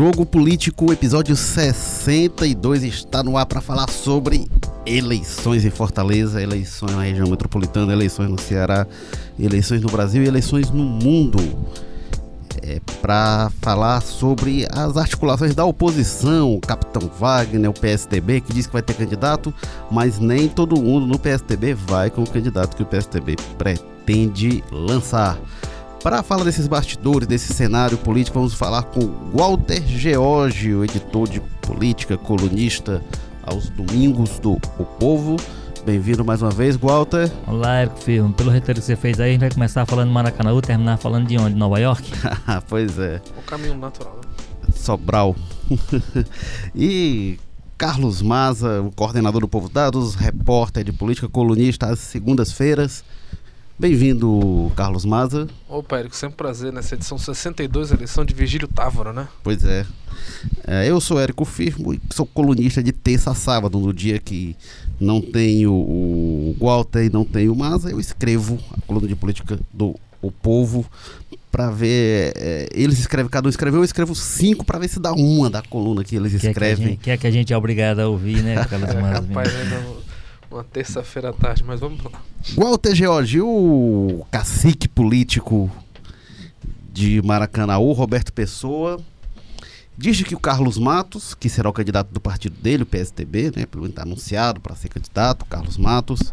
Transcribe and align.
Jogo 0.00 0.24
Político, 0.24 0.90
episódio 0.90 1.36
62, 1.36 2.84
está 2.84 3.22
no 3.22 3.36
ar 3.36 3.44
para 3.44 3.60
falar 3.60 3.90
sobre 3.90 4.48
eleições 4.86 5.62
em 5.62 5.68
Fortaleza, 5.68 6.40
eleições 6.40 6.92
na 6.92 7.02
região 7.02 7.28
metropolitana, 7.28 7.92
eleições 7.92 8.30
no 8.30 8.40
Ceará, 8.40 8.86
eleições 9.38 9.82
no 9.82 9.90
Brasil 9.90 10.22
e 10.22 10.26
eleições 10.26 10.70
no 10.70 10.84
mundo. 10.84 11.36
É, 12.62 12.80
para 13.02 13.52
falar 13.60 14.00
sobre 14.00 14.66
as 14.72 14.96
articulações 14.96 15.54
da 15.54 15.66
oposição, 15.66 16.54
o 16.54 16.60
Capitão 16.62 17.10
Wagner, 17.18 17.68
o 17.68 17.74
PSTB, 17.74 18.40
que 18.40 18.54
diz 18.54 18.66
que 18.66 18.72
vai 18.72 18.80
ter 18.80 18.94
candidato, 18.94 19.52
mas 19.90 20.18
nem 20.18 20.48
todo 20.48 20.80
mundo 20.80 21.06
no 21.06 21.18
PSTB 21.18 21.74
vai 21.74 22.08
com 22.08 22.22
o 22.22 22.26
candidato 22.26 22.74
que 22.74 22.82
o 22.82 22.86
PSTB 22.86 23.36
pretende 23.58 24.64
lançar. 24.72 25.38
Para 26.02 26.22
falar 26.22 26.44
desses 26.44 26.66
bastidores, 26.66 27.28
desse 27.28 27.52
cenário 27.52 27.98
político, 27.98 28.38
vamos 28.38 28.54
falar 28.54 28.84
com 28.84 29.06
Walter 29.34 29.82
Georgio, 29.86 30.82
editor 30.82 31.28
de 31.28 31.40
política, 31.60 32.16
colunista 32.16 33.04
aos 33.42 33.68
domingos 33.68 34.38
do 34.38 34.52
O 34.78 34.84
Povo. 34.98 35.36
Bem-vindo 35.84 36.24
mais 36.24 36.40
uma 36.40 36.50
vez, 36.50 36.74
Walter. 36.76 37.30
Olá, 37.46 37.80
Érico 37.80 37.98
Firmo. 37.98 38.32
Pelo 38.32 38.50
roteiro 38.50 38.80
que 38.80 38.86
você 38.86 38.96
fez 38.96 39.20
aí, 39.20 39.28
a 39.28 39.32
gente 39.32 39.40
vai 39.40 39.50
começar 39.50 39.84
falando 39.84 40.08
de 40.08 40.14
Maracanã 40.14 40.56
e 40.56 40.62
terminar 40.62 40.96
falando 40.96 41.26
de 41.26 41.36
onde? 41.36 41.54
Nova 41.54 41.78
York? 41.78 42.10
pois 42.66 42.98
é. 42.98 43.20
O 43.38 43.42
caminho 43.42 43.76
natural. 43.76 44.22
Sobral. 44.74 45.36
e 46.74 47.38
Carlos 47.76 48.22
Maza, 48.22 48.80
o 48.80 48.90
coordenador 48.90 49.42
do 49.42 49.48
Povo 49.48 49.68
Dados, 49.68 50.14
repórter 50.14 50.82
de 50.82 50.94
política, 50.94 51.28
colunista 51.28 51.88
às 51.88 51.98
segundas-feiras. 51.98 53.04
Bem-vindo, 53.80 54.70
Carlos 54.76 55.06
Maza. 55.06 55.48
Opa, 55.66 56.00
Érico, 56.00 56.14
sempre 56.14 56.34
um 56.34 56.36
prazer 56.36 56.70
nessa 56.70 56.96
edição 56.96 57.16
62, 57.16 57.90
eleição 57.90 58.26
de 58.26 58.34
Virgílio 58.34 58.68
Távora, 58.68 59.10
né? 59.10 59.26
Pois 59.42 59.64
é. 59.64 59.86
é. 60.66 60.86
Eu 60.86 61.00
sou 61.00 61.18
Érico 61.18 61.46
Firmo 61.46 61.94
e 61.94 62.00
sou 62.12 62.26
colunista 62.26 62.82
de 62.82 62.92
terça 62.92 63.30
a 63.30 63.34
sábado, 63.34 63.78
no 63.78 63.90
dia 63.90 64.18
que 64.18 64.54
não 65.00 65.22
tenho 65.22 65.72
o 65.72 66.54
Walter 66.60 67.06
e 67.06 67.08
não 67.08 67.24
tenho 67.24 67.54
o 67.54 67.56
Maza, 67.56 67.90
eu 67.90 67.98
escrevo 67.98 68.58
a 68.70 68.82
coluna 68.82 69.08
de 69.08 69.16
política 69.16 69.58
do 69.72 69.96
O 70.20 70.30
Povo 70.30 70.84
para 71.50 71.70
ver. 71.70 72.34
É, 72.36 72.68
eles 72.74 72.98
escrevem, 72.98 73.30
cada 73.30 73.46
um 73.46 73.50
escreveu, 73.50 73.80
eu 73.80 73.84
escrevo 73.84 74.14
cinco 74.14 74.62
para 74.62 74.78
ver 74.78 74.88
se 74.88 75.00
dá 75.00 75.14
uma 75.14 75.48
da 75.48 75.62
coluna 75.62 76.04
que 76.04 76.14
eles 76.14 76.34
escrevem. 76.34 76.96
Que 76.96 77.12
é 77.12 77.16
que 77.16 77.26
a 77.26 77.30
gente 77.30 77.50
é 77.50 77.56
obrigado 77.56 78.00
a 78.00 78.08
ouvir, 78.08 78.42
né, 78.42 78.62
Carlos 78.66 78.92
Maza? 79.00 79.26
Rapaz, 79.26 79.56
ainda 79.56 80.09
uma 80.50 80.64
terça-feira 80.64 81.30
à 81.30 81.32
tarde, 81.32 81.62
mas 81.64 81.80
vamos 81.80 82.02
lá. 82.02 82.10
Walter 82.56 82.94
George, 82.94 83.40
o 83.40 84.26
cacique 84.30 84.88
político 84.88 85.70
de 86.92 87.22
Maracanãú, 87.22 87.92
Roberto 87.92 88.32
Pessoa, 88.32 89.00
diz 89.96 90.22
que 90.22 90.34
o 90.34 90.40
Carlos 90.40 90.76
Matos, 90.76 91.34
que 91.34 91.48
será 91.48 91.68
o 91.68 91.72
candidato 91.72 92.12
do 92.12 92.20
partido 92.20 92.56
dele, 92.60 92.82
o 92.82 92.86
PSTB, 92.86 93.52
né, 93.54 93.66
pelo 93.66 93.86
está 93.86 94.02
anunciado 94.02 94.60
para 94.60 94.74
ser 94.74 94.88
candidato, 94.88 95.44
Carlos 95.44 95.76
Matos. 95.76 96.32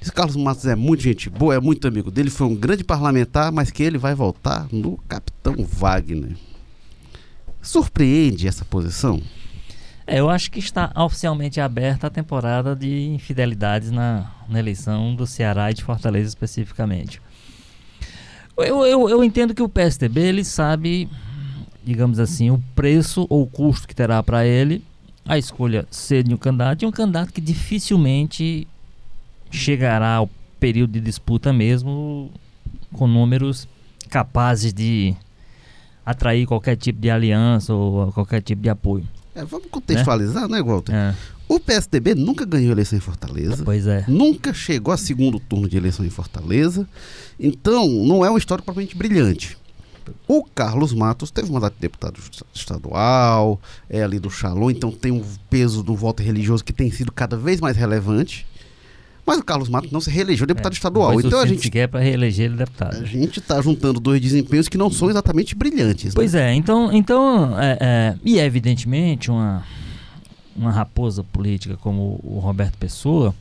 Que 0.00 0.10
Carlos 0.10 0.36
Matos 0.36 0.66
é 0.66 0.74
muito 0.74 1.02
gente 1.02 1.30
boa, 1.30 1.54
é 1.54 1.60
muito 1.60 1.86
amigo 1.86 2.10
dele, 2.10 2.30
foi 2.30 2.46
um 2.46 2.54
grande 2.54 2.84
parlamentar, 2.84 3.52
mas 3.52 3.70
que 3.70 3.82
ele 3.82 3.98
vai 3.98 4.14
voltar 4.14 4.66
no 4.72 4.96
Capitão 5.08 5.54
Wagner. 5.64 6.36
Surpreende 7.62 8.46
essa 8.46 8.64
posição? 8.64 9.20
Eu 10.06 10.30
acho 10.30 10.50
que 10.52 10.60
está 10.60 10.92
oficialmente 10.96 11.60
aberta 11.60 12.06
a 12.06 12.10
temporada 12.10 12.76
de 12.76 13.08
infidelidades 13.08 13.90
na, 13.90 14.30
na 14.48 14.58
eleição 14.60 15.14
do 15.16 15.26
Ceará 15.26 15.70
e 15.70 15.74
de 15.74 15.82
Fortaleza 15.82 16.28
especificamente. 16.28 17.20
Eu, 18.56 18.86
eu, 18.86 19.10
eu 19.10 19.24
entendo 19.24 19.52
que 19.52 19.62
o 19.62 19.68
PSDB 19.68 20.20
ele 20.20 20.44
sabe, 20.44 21.08
digamos 21.84 22.20
assim, 22.20 22.50
o 22.50 22.62
preço 22.74 23.26
ou 23.28 23.42
o 23.42 23.46
custo 23.46 23.88
que 23.88 23.94
terá 23.94 24.22
para 24.22 24.46
ele 24.46 24.82
a 25.26 25.36
escolha 25.36 25.84
ser 25.90 26.22
de 26.22 26.32
um 26.32 26.36
candidato 26.36 26.82
e 26.82 26.86
um 26.86 26.92
candidato 26.92 27.32
que 27.32 27.40
dificilmente 27.40 28.66
chegará 29.50 30.14
ao 30.14 30.30
período 30.60 30.92
de 30.92 31.00
disputa 31.00 31.52
mesmo 31.52 32.30
com 32.92 33.08
números 33.08 33.68
capazes 34.08 34.72
de 34.72 35.14
atrair 36.04 36.46
qualquer 36.46 36.76
tipo 36.76 37.00
de 37.00 37.10
aliança 37.10 37.74
ou 37.74 38.12
qualquer 38.12 38.40
tipo 38.40 38.62
de 38.62 38.68
apoio. 38.68 39.04
É, 39.36 39.44
vamos 39.44 39.68
contextualizar, 39.70 40.48
né, 40.48 40.56
né 40.56 40.62
Walter? 40.62 40.94
É. 40.94 41.14
O 41.48 41.60
PSDB 41.60 42.14
nunca 42.14 42.44
ganhou 42.44 42.72
eleição 42.72 42.96
em 42.96 43.00
Fortaleza. 43.00 43.62
Pois 43.64 43.86
é. 43.86 44.04
Nunca 44.08 44.52
chegou 44.52 44.92
a 44.92 44.96
segundo 44.96 45.38
turno 45.38 45.68
de 45.68 45.76
eleição 45.76 46.04
em 46.04 46.10
Fortaleza. 46.10 46.88
Então, 47.38 47.86
não 47.86 48.24
é 48.24 48.30
um 48.30 48.36
histórico 48.36 48.64
propriamente 48.64 48.96
brilhante. 48.96 49.56
O 50.26 50.44
Carlos 50.44 50.92
Matos 50.92 51.30
teve 51.30 51.50
mandato 51.50 51.74
de 51.74 51.80
deputado 51.80 52.18
estadual, 52.54 53.60
é 53.90 54.02
ali 54.02 54.18
do 54.18 54.30
Xalon, 54.30 54.70
então 54.70 54.90
tem 54.90 55.12
um 55.12 55.22
peso 55.50 55.82
do 55.82 55.94
voto 55.94 56.22
religioso 56.22 56.64
que 56.64 56.72
tem 56.72 56.90
sido 56.90 57.12
cada 57.12 57.36
vez 57.36 57.60
mais 57.60 57.76
relevante. 57.76 58.46
Mas 59.26 59.38
o 59.38 59.44
Carlos 59.44 59.68
Matos 59.68 59.90
não 59.90 60.00
se 60.00 60.08
reelegeu 60.08 60.46
deputado 60.46 60.72
é, 60.72 60.76
estadual. 60.76 61.20
Então 61.20 61.40
a 61.40 61.46
gente 61.46 61.68
quer 61.68 61.88
para 61.88 62.00
reeleger 62.00 62.46
ele 62.46 62.56
deputado. 62.56 62.96
A 62.96 63.04
gente 63.04 63.40
está 63.40 63.60
juntando 63.60 63.98
dois 63.98 64.20
desempenhos 64.20 64.68
que 64.68 64.78
não 64.78 64.90
são 64.90 65.10
exatamente 65.10 65.54
brilhantes. 65.54 66.06
Né? 66.06 66.12
Pois 66.14 66.34
é. 66.34 66.54
Então, 66.54 66.92
então 66.92 67.58
é, 67.60 67.78
é, 67.80 68.14
e 68.24 68.38
evidentemente 68.38 69.30
uma 69.30 69.64
uma 70.56 70.70
raposa 70.70 71.22
política 71.22 71.76
como 71.76 72.18
o 72.22 72.38
Roberto 72.38 72.78
Pessoa, 72.78 73.34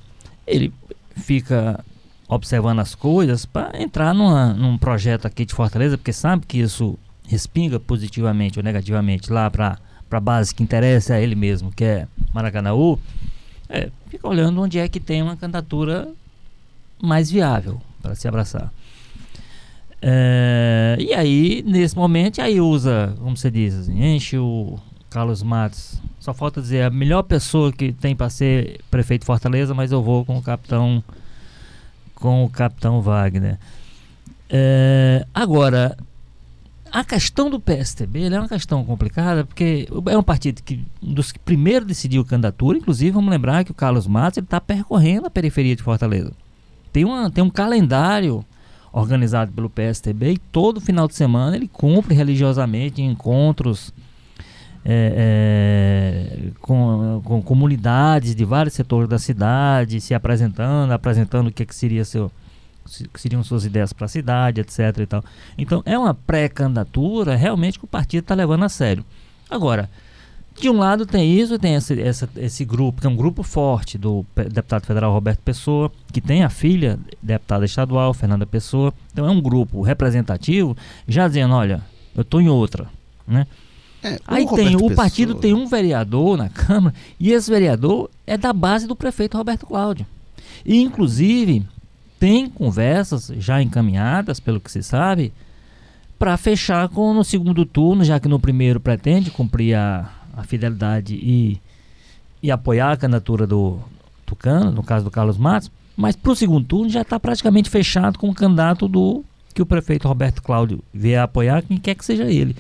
ele 0.46 0.74
fica 1.16 1.84
observando 2.28 2.80
as 2.80 2.94
coisas 2.94 3.46
para 3.46 3.72
entrar 3.82 4.14
numa, 4.14 4.54
num 4.54 4.78
projeto 4.78 5.26
aqui 5.26 5.46
de 5.46 5.54
Fortaleza, 5.54 5.98
porque 5.98 6.12
sabe 6.12 6.46
que 6.46 6.60
isso 6.60 6.98
respinga 7.28 7.80
positivamente 7.80 8.60
ou 8.60 8.64
negativamente 8.64 9.32
lá 9.32 9.50
para 9.50 9.80
a 10.12 10.20
base 10.20 10.54
que 10.54 10.62
interessa 10.62 11.16
a 11.16 11.22
ele 11.22 11.36
mesmo, 11.36 11.72
que 11.72 11.84
é 11.84 12.08
Maracanãú. 12.34 13.00
É, 13.70 13.90
fica 14.10 14.28
olhando 14.28 14.62
onde 14.62 14.80
é 14.80 14.88
que 14.88 15.00
tem 15.00 15.22
uma 15.22 15.36
candidatura 15.36 16.08
mais 17.02 17.30
viável 17.30 17.82
para 18.02 18.16
se 18.16 18.28
abraçar. 18.28 18.72
É, 20.02 20.98
e 21.00 21.14
aí, 21.14 21.64
nesse 21.66 21.96
momento, 21.96 22.42
aí 22.42 22.62
usa, 22.62 23.16
como 23.20 23.36
você 23.36 23.50
diz, 23.50 23.74
assim, 23.74 24.04
enche 24.04 24.38
o 24.38 24.78
Carlos 25.10 25.42
Matos. 25.42 26.00
Só 26.20 26.34
falta 26.34 26.62
dizer 26.62 26.84
a 26.84 26.90
melhor 26.90 27.24
pessoa 27.24 27.72
que 27.72 27.92
tem 27.92 28.16
para 28.16 28.30
ser 28.30 28.82
prefeito 28.92 29.22
de 29.22 29.26
Fortaleza, 29.26 29.74
mas 29.74 29.92
eu 29.92 30.02
vou 30.02 30.26
com 30.26 30.38
o 30.38 30.42
capitão 30.42 31.04
com 32.14 32.46
o 32.46 32.50
capitão 32.50 33.02
Wagner. 33.02 33.58
É, 34.50 35.26
agora, 35.34 35.98
a 36.96 37.04
questão 37.04 37.50
do 37.50 37.60
PSTB 37.60 38.34
é 38.34 38.40
uma 38.40 38.48
questão 38.48 38.82
complicada, 38.86 39.44
porque 39.44 39.86
é 40.06 40.18
um 40.18 40.24
partido 40.24 40.64
que 40.64 40.82
um 41.04 41.14
dos 41.14 41.30
que 41.30 41.38
primeiro 41.38 41.84
decidiu 41.84 42.24
candidatura, 42.24 42.78
inclusive 42.78 43.12
vamos 43.12 43.30
lembrar 43.30 43.66
que 43.66 43.72
o 43.72 43.74
Carlos 43.74 44.08
Matos 44.08 44.38
está 44.38 44.62
percorrendo 44.62 45.28
a 45.28 45.30
periferia 45.30 45.76
de 45.76 45.84
Fortaleza. 45.84 46.32
Tem, 46.94 47.04
uma, 47.04 47.30
tem 47.30 47.44
um 47.44 47.50
calendário 47.50 48.46
organizado 48.94 49.52
pelo 49.52 49.70
PSTB 49.70 50.32
e 50.32 50.38
todo 50.38 50.80
final 50.80 51.06
de 51.06 51.16
semana 51.16 51.58
ele 51.58 51.68
cumpre 51.68 52.16
religiosamente 52.16 53.02
encontros 53.02 53.94
é, 54.86 56.32
é, 56.38 56.52
com, 56.62 57.22
com 57.26 57.42
comunidades 57.42 58.34
de 58.34 58.46
vários 58.46 58.74
setores 58.74 59.10
da 59.10 59.20
cidade, 59.20 60.00
se 60.00 60.14
apresentando, 60.14 60.94
apresentando 60.94 61.48
o 61.48 61.52
que, 61.52 61.66
que 61.66 61.76
seria 61.76 62.06
seu 62.06 62.32
que 63.12 63.20
seriam 63.20 63.44
suas 63.44 63.66
ideias 63.66 63.92
para 63.92 64.06
a 64.06 64.10
cidade, 64.10 64.62
etc. 64.62 64.80
E 65.00 65.06
tal. 65.06 65.24
Então 65.58 65.82
é 65.86 65.98
uma 65.98 66.14
pré-candidatura 66.14 67.36
realmente 67.36 67.80
que 67.80 67.86
o 67.86 67.88
partido 67.88 68.22
está 68.22 68.36
levando 68.36 68.64
a 68.64 68.70
sério. 68.70 69.04
Agora, 69.50 69.90
de 70.60 70.70
um 70.70 70.78
lado 70.78 71.06
tem 71.06 71.38
isso, 71.38 71.60
tem 71.60 71.76
esse, 71.76 72.02
essa, 72.02 72.30
esse 72.38 72.64
grupo, 72.64 73.02
que 73.02 73.08
é 73.08 73.10
um 73.10 73.16
grupo 73.16 73.44
forte 73.44 73.98
do 73.98 74.26
deputado 74.36 74.86
federal 74.86 75.12
Roberto 75.12 75.40
Pessoa, 75.40 75.92
que 76.14 76.22
tem 76.22 76.44
a 76.44 76.50
filha 76.50 76.98
deputada 77.22 77.66
estadual, 77.66 78.14
Fernanda 78.14 78.46
Pessoa. 78.46 78.94
Então 79.12 79.26
é 79.26 79.30
um 79.30 79.42
grupo 79.42 79.82
representativo, 79.82 80.76
já 81.08 81.28
dizendo, 81.28 81.54
olha, 81.54 81.82
eu 82.16 82.22
estou 82.22 82.42
em 82.42 82.48
outra, 82.48 82.88
né? 83.28 83.46
É, 84.02 84.20
Aí 84.28 84.48
tem, 84.48 84.76
o 84.76 84.94
partido 84.94 85.34
tem 85.34 85.54
um 85.54 85.66
vereador 85.66 86.38
na 86.38 86.48
Câmara, 86.48 86.96
e 87.20 87.32
esse 87.32 87.50
vereador 87.50 88.10
é 88.26 88.38
da 88.38 88.54
base 88.54 88.88
do 88.88 88.96
prefeito 88.96 89.36
Roberto 89.36 89.66
Cláudio. 89.66 90.06
E, 90.64 90.80
inclusive, 90.80 91.66
tem 92.20 92.50
conversas 92.50 93.32
já 93.38 93.62
encaminhadas, 93.62 94.40
pelo 94.40 94.60
que 94.60 94.72
se 94.72 94.82
sabe, 94.82 95.34
para 96.18 96.38
fechar 96.38 96.88
com 96.90 97.14
no 97.14 97.24
segundo 97.24 97.66
turno, 97.66 98.04
já 98.04 98.20
que 98.20 98.28
no 98.28 98.40
primeiro 98.40 98.80
pretende 98.80 99.30
cumprir 99.30 99.76
a, 99.76 100.10
a 100.36 100.44
fidelidade 100.44 101.16
e, 101.16 101.60
e 102.42 102.50
apoiar 102.50 102.94
a 102.94 102.98
candidatura 102.98 103.46
do 103.46 103.80
Tucano, 104.26 104.72
no 104.72 104.84
caso 104.84 105.06
do 105.06 105.12
Carlos 105.12 105.38
Matos, 105.38 105.70
mas 105.96 106.16
para 106.16 106.32
o 106.32 106.36
segundo 106.36 106.66
turno 106.66 106.90
já 106.90 107.02
está 107.02 107.20
praticamente 107.20 107.70
fechado 107.70 108.18
com 108.18 108.30
o 108.30 108.34
candidato 108.34 108.88
do 108.88 109.24
que 109.54 109.62
o 109.62 109.66
prefeito 109.66 110.08
Roberto 110.08 110.42
Cláudio 110.42 110.84
vier 110.94 111.22
apoiar, 111.22 111.62
quem 111.64 111.78
quer 111.78 111.96
que 111.96 112.04
seja 112.04 112.26
ele. 112.26 112.56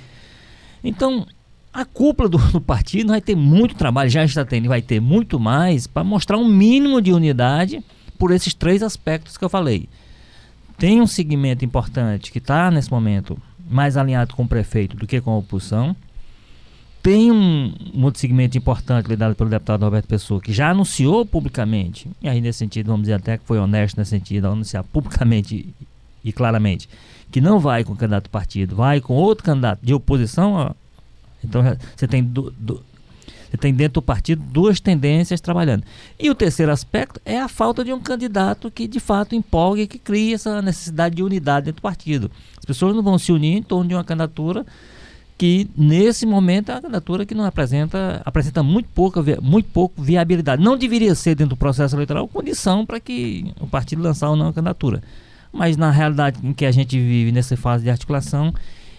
Então, 0.84 1.26
a 1.74 1.84
cúpula 1.84 2.30
do, 2.30 2.38
do, 2.38 2.62
partido 2.62 3.10
vai 3.10 3.20
ter 3.20 3.36
muito 3.36 3.76
trabalho, 3.76 4.10
já 4.10 4.24
está 4.24 4.46
tendo, 4.46 4.70
vai 4.70 4.82
ter 4.82 5.02
muito 5.02 5.38
mais 5.38 5.88
para 5.88 6.04
mostrar 6.04 6.38
um 6.38 6.48
mínimo 6.48 7.02
de 7.02 7.12
unidade 7.12 7.84
por 8.18 8.32
esses 8.32 8.54
três 8.54 8.82
aspectos 8.82 9.38
que 9.38 9.44
eu 9.44 9.50
falei. 9.50 9.88
Tem 10.78 11.02
um 11.02 11.08
segmento 11.08 11.64
importante 11.64 12.32
que 12.32 12.40
está 12.40 12.70
nesse 12.70 12.92
momento 12.92 13.38
mais 13.70 13.98
alinhado 13.98 14.36
com 14.36 14.44
o 14.44 14.48
prefeito 14.48 14.96
do 14.96 15.08
que 15.08 15.22
com 15.22 15.32
a 15.32 15.38
oposição. 15.38 15.96
tem 17.02 17.32
um, 17.32 17.74
um 17.94 18.04
outro 18.04 18.20
segmento 18.20 18.58
importante 18.58 19.08
lidado 19.08 19.36
pelo 19.36 19.50
deputado 19.50 19.84
Roberto 19.84 20.08
Pessoa, 20.08 20.42
que 20.42 20.52
já 20.52 20.72
anunciou 20.72 21.26
publicamente, 21.26 22.10
e 22.22 22.28
aí 22.28 22.42
nesse 22.42 22.60
sentido, 22.60 22.88
vamos 22.88 23.04
dizer 23.04 23.14
até 23.14 23.38
que 23.38 23.46
foi 23.46 23.60
honesto 23.60 23.98
nesse 23.98 24.10
sentido, 24.10 24.48
anunciar 24.48 24.84
publicamente 24.84 25.56
e, 25.56 25.74
e 26.30 26.34
claramente, 26.34 26.90
que 27.32 27.40
não 27.40 27.60
vai 27.60 27.84
com 27.84 27.94
o 27.94 27.96
candidato 27.96 28.26
do 28.26 28.30
partido, 28.32 28.76
vai 28.76 29.00
com 29.00 29.14
outro 29.14 29.44
candidato 29.44 29.86
de 29.86 29.94
oposição. 29.94 30.54
Ó, 30.54 30.72
então 31.44 31.62
você 31.96 32.08
tem 32.08 32.24
do, 32.24 32.52
do, 32.52 32.84
você 33.50 33.58
tem 33.58 33.74
dentro 33.74 33.96
do 33.96 34.02
partido 34.02 34.44
duas 34.52 34.80
tendências 34.80 35.40
trabalhando. 35.42 35.84
E 36.20 36.30
o 36.30 36.36
terceiro 36.36 36.72
aspecto 36.72 37.22
é 37.26 37.40
a 37.40 37.48
falta 37.48 37.84
de 37.84 37.94
um 37.94 38.00
candidato 38.00 38.72
que 38.72 38.88
de 38.88 39.00
fato 39.00 39.36
empolgue 39.36 39.88
que 39.88 40.00
crie 40.00 40.34
essa 40.34 40.62
necessidade 40.62 41.16
de 41.16 41.24
unidade 41.24 41.66
dentro 41.66 41.80
do 41.80 41.84
partido. 41.84 42.32
As 42.58 42.66
pessoas 42.66 42.96
não 42.96 43.04
vão 43.04 43.18
se 43.18 43.32
unir 43.32 43.58
em 43.58 43.64
torno 43.64 43.88
de 43.88 43.96
uma 43.96 44.04
candidatura 44.04 44.66
que 45.38 45.70
nesse 45.76 46.26
momento 46.26 46.70
é 46.70 46.76
uma 46.76 46.82
candidatura 46.82 47.26
que 47.26 47.36
não 47.36 47.44
apresenta 47.44 48.22
apresenta 48.24 48.64
muito 48.64 48.88
pouca 48.94 49.22
muito 49.42 49.70
pouco 49.70 50.02
viabilidade. 50.02 50.64
Não 50.64 50.78
deveria 50.78 51.14
ser 51.14 51.36
dentro 51.36 51.56
do 51.56 51.58
processo 51.58 51.96
eleitoral 51.96 52.28
condição 52.28 52.86
para 52.86 53.00
que 53.00 53.54
o 53.60 53.68
partido 53.68 54.02
lançar 54.02 54.30
ou 54.30 54.36
não 54.36 54.50
a 54.50 54.54
candidatura. 54.54 55.04
Mas 55.52 55.78
na 55.78 55.92
realidade 55.92 56.40
em 56.44 56.54
que 56.54 56.66
a 56.66 56.72
gente 56.72 56.98
vive 56.98 57.32
nessa 57.32 57.56
fase 57.56 57.84
de 57.84 57.90
articulação, 57.90 58.54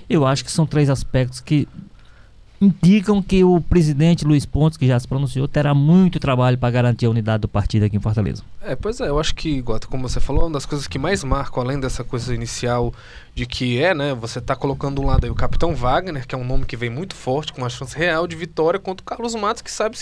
eu 0.08 0.26
acho 0.26 0.44
que 0.44 0.50
são 0.50 0.66
três 0.66 0.88
aspectos 0.88 1.40
que 1.40 1.66
indicam 2.60 3.22
que 3.22 3.44
o 3.44 3.60
presidente 3.60 4.24
Luiz 4.24 4.46
Pontes, 4.46 4.78
que 4.78 4.86
já 4.86 4.98
se 4.98 5.06
pronunciou, 5.06 5.46
terá 5.46 5.74
muito 5.74 6.18
trabalho 6.18 6.56
para 6.56 6.70
garantir 6.70 7.06
a 7.06 7.10
unidade 7.10 7.42
do 7.42 7.48
partido 7.48 7.84
aqui 7.84 7.96
em 7.96 8.00
Fortaleza. 8.00 8.42
É, 8.60 8.74
pois 8.74 9.00
é, 9.00 9.08
eu 9.08 9.18
acho 9.18 9.34
que, 9.34 9.60
Gota, 9.60 9.86
como 9.86 10.08
você 10.08 10.20
falou, 10.20 10.44
uma 10.44 10.52
das 10.52 10.66
coisas 10.66 10.86
que 10.86 10.98
mais 10.98 11.22
marcam, 11.22 11.62
além 11.62 11.78
dessa 11.78 12.02
coisa 12.02 12.34
inicial 12.34 12.92
de 13.34 13.46
que 13.46 13.82
é, 13.82 13.94
né, 13.94 14.14
você 14.14 14.38
está 14.38 14.56
colocando 14.56 15.02
um 15.02 15.06
lado 15.06 15.24
aí 15.24 15.30
o 15.30 15.34
Capitão 15.34 15.74
Wagner, 15.74 16.26
que 16.26 16.34
é 16.34 16.38
um 16.38 16.44
nome 16.44 16.64
que 16.64 16.76
vem 16.76 16.90
muito 16.90 17.14
forte, 17.14 17.52
com 17.52 17.60
uma 17.60 17.68
chance 17.68 17.96
real 17.96 18.26
de 18.26 18.34
vitória, 18.34 18.80
contra 18.80 19.02
o 19.02 19.06
Carlos 19.06 19.34
Matos, 19.34 19.62
que 19.62 19.70
sabe 19.70 19.96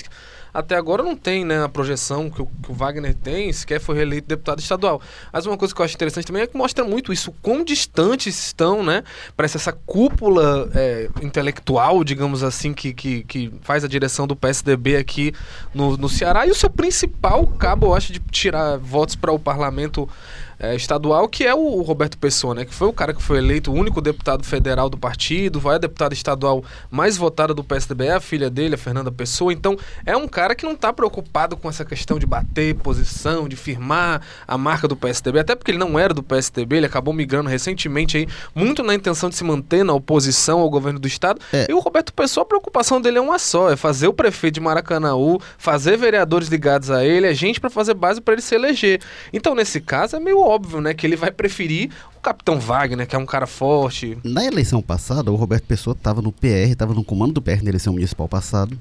até 0.54 0.76
agora 0.76 1.02
não 1.02 1.16
tem 1.16 1.44
né, 1.44 1.64
a 1.64 1.68
projeção 1.68 2.30
que 2.30 2.40
o, 2.40 2.46
que 2.46 2.70
o 2.70 2.74
Wagner 2.74 3.12
tem, 3.12 3.52
sequer 3.52 3.80
foi 3.80 3.96
reeleito 3.96 4.28
deputado 4.28 4.60
estadual. 4.60 5.02
Mas 5.32 5.44
uma 5.46 5.58
coisa 5.58 5.74
que 5.74 5.80
eu 5.80 5.84
acho 5.84 5.94
interessante 5.96 6.26
também 6.26 6.42
é 6.42 6.46
que 6.46 6.56
mostra 6.56 6.84
muito 6.84 7.12
isso, 7.12 7.34
quão 7.42 7.64
distantes 7.64 8.38
estão, 8.38 8.80
né? 8.84 9.02
Parece 9.36 9.56
essa 9.56 9.72
cúpula 9.72 10.70
é, 10.72 11.08
intelectual, 11.20 12.04
digamos 12.04 12.44
assim, 12.44 12.72
que, 12.72 12.94
que, 12.94 13.24
que 13.24 13.52
faz 13.62 13.82
a 13.82 13.88
direção 13.88 14.28
do 14.28 14.36
PSDB 14.36 14.96
aqui 14.96 15.32
no, 15.74 15.96
no 15.96 16.08
Ceará. 16.08 16.46
E 16.46 16.50
o 16.50 16.54
seu 16.54 16.70
principal 16.70 17.44
cabo, 17.46 17.88
eu 17.88 17.94
acho, 17.94 18.12
de 18.12 18.20
tirar 18.20 18.78
votos 18.78 19.16
para 19.16 19.32
o 19.32 19.38
parlamento 19.38 20.08
é, 20.58 20.74
estadual, 20.74 21.28
que 21.28 21.44
é 21.44 21.54
o, 21.54 21.82
Roberto 21.82 22.18
Pessoa, 22.18 22.54
né? 22.54 22.64
Que 22.64 22.74
foi 22.74 22.88
o 22.88 22.92
cara 22.92 23.12
que 23.12 23.22
foi 23.22 23.38
eleito 23.38 23.70
o 23.70 23.74
único 23.74 24.00
deputado 24.00 24.44
federal 24.44 24.88
do 24.88 24.96
partido, 24.96 25.60
vai 25.60 25.76
a 25.76 25.78
deputada 25.78 26.14
estadual 26.14 26.64
mais 26.90 27.16
votada 27.16 27.52
do 27.52 27.64
PSDB, 27.64 28.06
é 28.06 28.12
a 28.12 28.20
filha 28.20 28.48
dele, 28.48 28.74
a 28.74 28.78
Fernanda 28.78 29.10
Pessoa. 29.10 29.52
Então, 29.52 29.76
é 30.04 30.16
um 30.16 30.28
cara 30.28 30.54
que 30.54 30.64
não 30.64 30.72
está 30.72 30.92
preocupado 30.92 31.56
com 31.56 31.68
essa 31.68 31.84
questão 31.84 32.18
de 32.18 32.26
bater 32.26 32.74
posição, 32.76 33.48
de 33.48 33.56
firmar 33.56 34.22
a 34.46 34.56
marca 34.56 34.86
do 34.86 34.96
PSDB, 34.96 35.40
até 35.40 35.54
porque 35.54 35.70
ele 35.70 35.78
não 35.78 35.98
era 35.98 36.14
do 36.14 36.22
PSDB, 36.22 36.76
ele 36.76 36.86
acabou 36.86 37.12
migrando 37.12 37.48
recentemente 37.48 38.16
aí, 38.16 38.28
muito 38.54 38.82
na 38.82 38.94
intenção 38.94 39.28
de 39.28 39.36
se 39.36 39.44
manter 39.44 39.84
na 39.84 39.92
oposição 39.92 40.60
ao 40.60 40.70
governo 40.70 40.98
do 40.98 41.08
estado. 41.08 41.40
É. 41.52 41.66
E 41.68 41.74
o 41.74 41.78
Roberto 41.78 42.12
Pessoa, 42.12 42.42
a 42.42 42.46
preocupação 42.46 43.00
dele 43.00 43.18
é 43.18 43.20
uma 43.20 43.38
só, 43.38 43.70
é 43.70 43.76
fazer 43.76 44.08
o 44.08 44.12
prefeito 44.12 44.54
de 44.54 44.60
Maracanaú, 44.60 45.40
fazer 45.58 45.96
vereadores 45.96 46.48
ligados 46.48 46.90
a 46.90 47.04
ele, 47.04 47.26
é 47.26 47.34
gente 47.34 47.60
para 47.60 47.70
fazer 47.70 47.94
base 47.94 48.20
para 48.20 48.34
ele 48.34 48.42
se 48.42 48.54
eleger. 48.54 49.00
Então, 49.32 49.54
nesse 49.54 49.80
caso, 49.80 50.16
é 50.16 50.20
meio 50.20 50.43
óbvio, 50.44 50.80
né, 50.80 50.94
que 50.94 51.06
ele 51.06 51.16
vai 51.16 51.30
preferir 51.30 51.90
o 52.16 52.20
Capitão 52.20 52.58
Wagner, 52.58 53.06
que 53.06 53.16
é 53.16 53.18
um 53.18 53.26
cara 53.26 53.46
forte. 53.46 54.18
Na 54.22 54.44
eleição 54.44 54.82
passada, 54.82 55.30
o 55.30 55.36
Roberto 55.36 55.64
Pessoa 55.64 55.94
estava 55.94 56.20
no 56.22 56.32
PR, 56.32 56.70
estava 56.70 56.94
no 56.94 57.04
comando 57.04 57.34
do 57.34 57.42
PR 57.42 57.62
na 57.62 57.70
eleição 57.70 57.92
municipal 57.92 58.28
passada. 58.28 58.76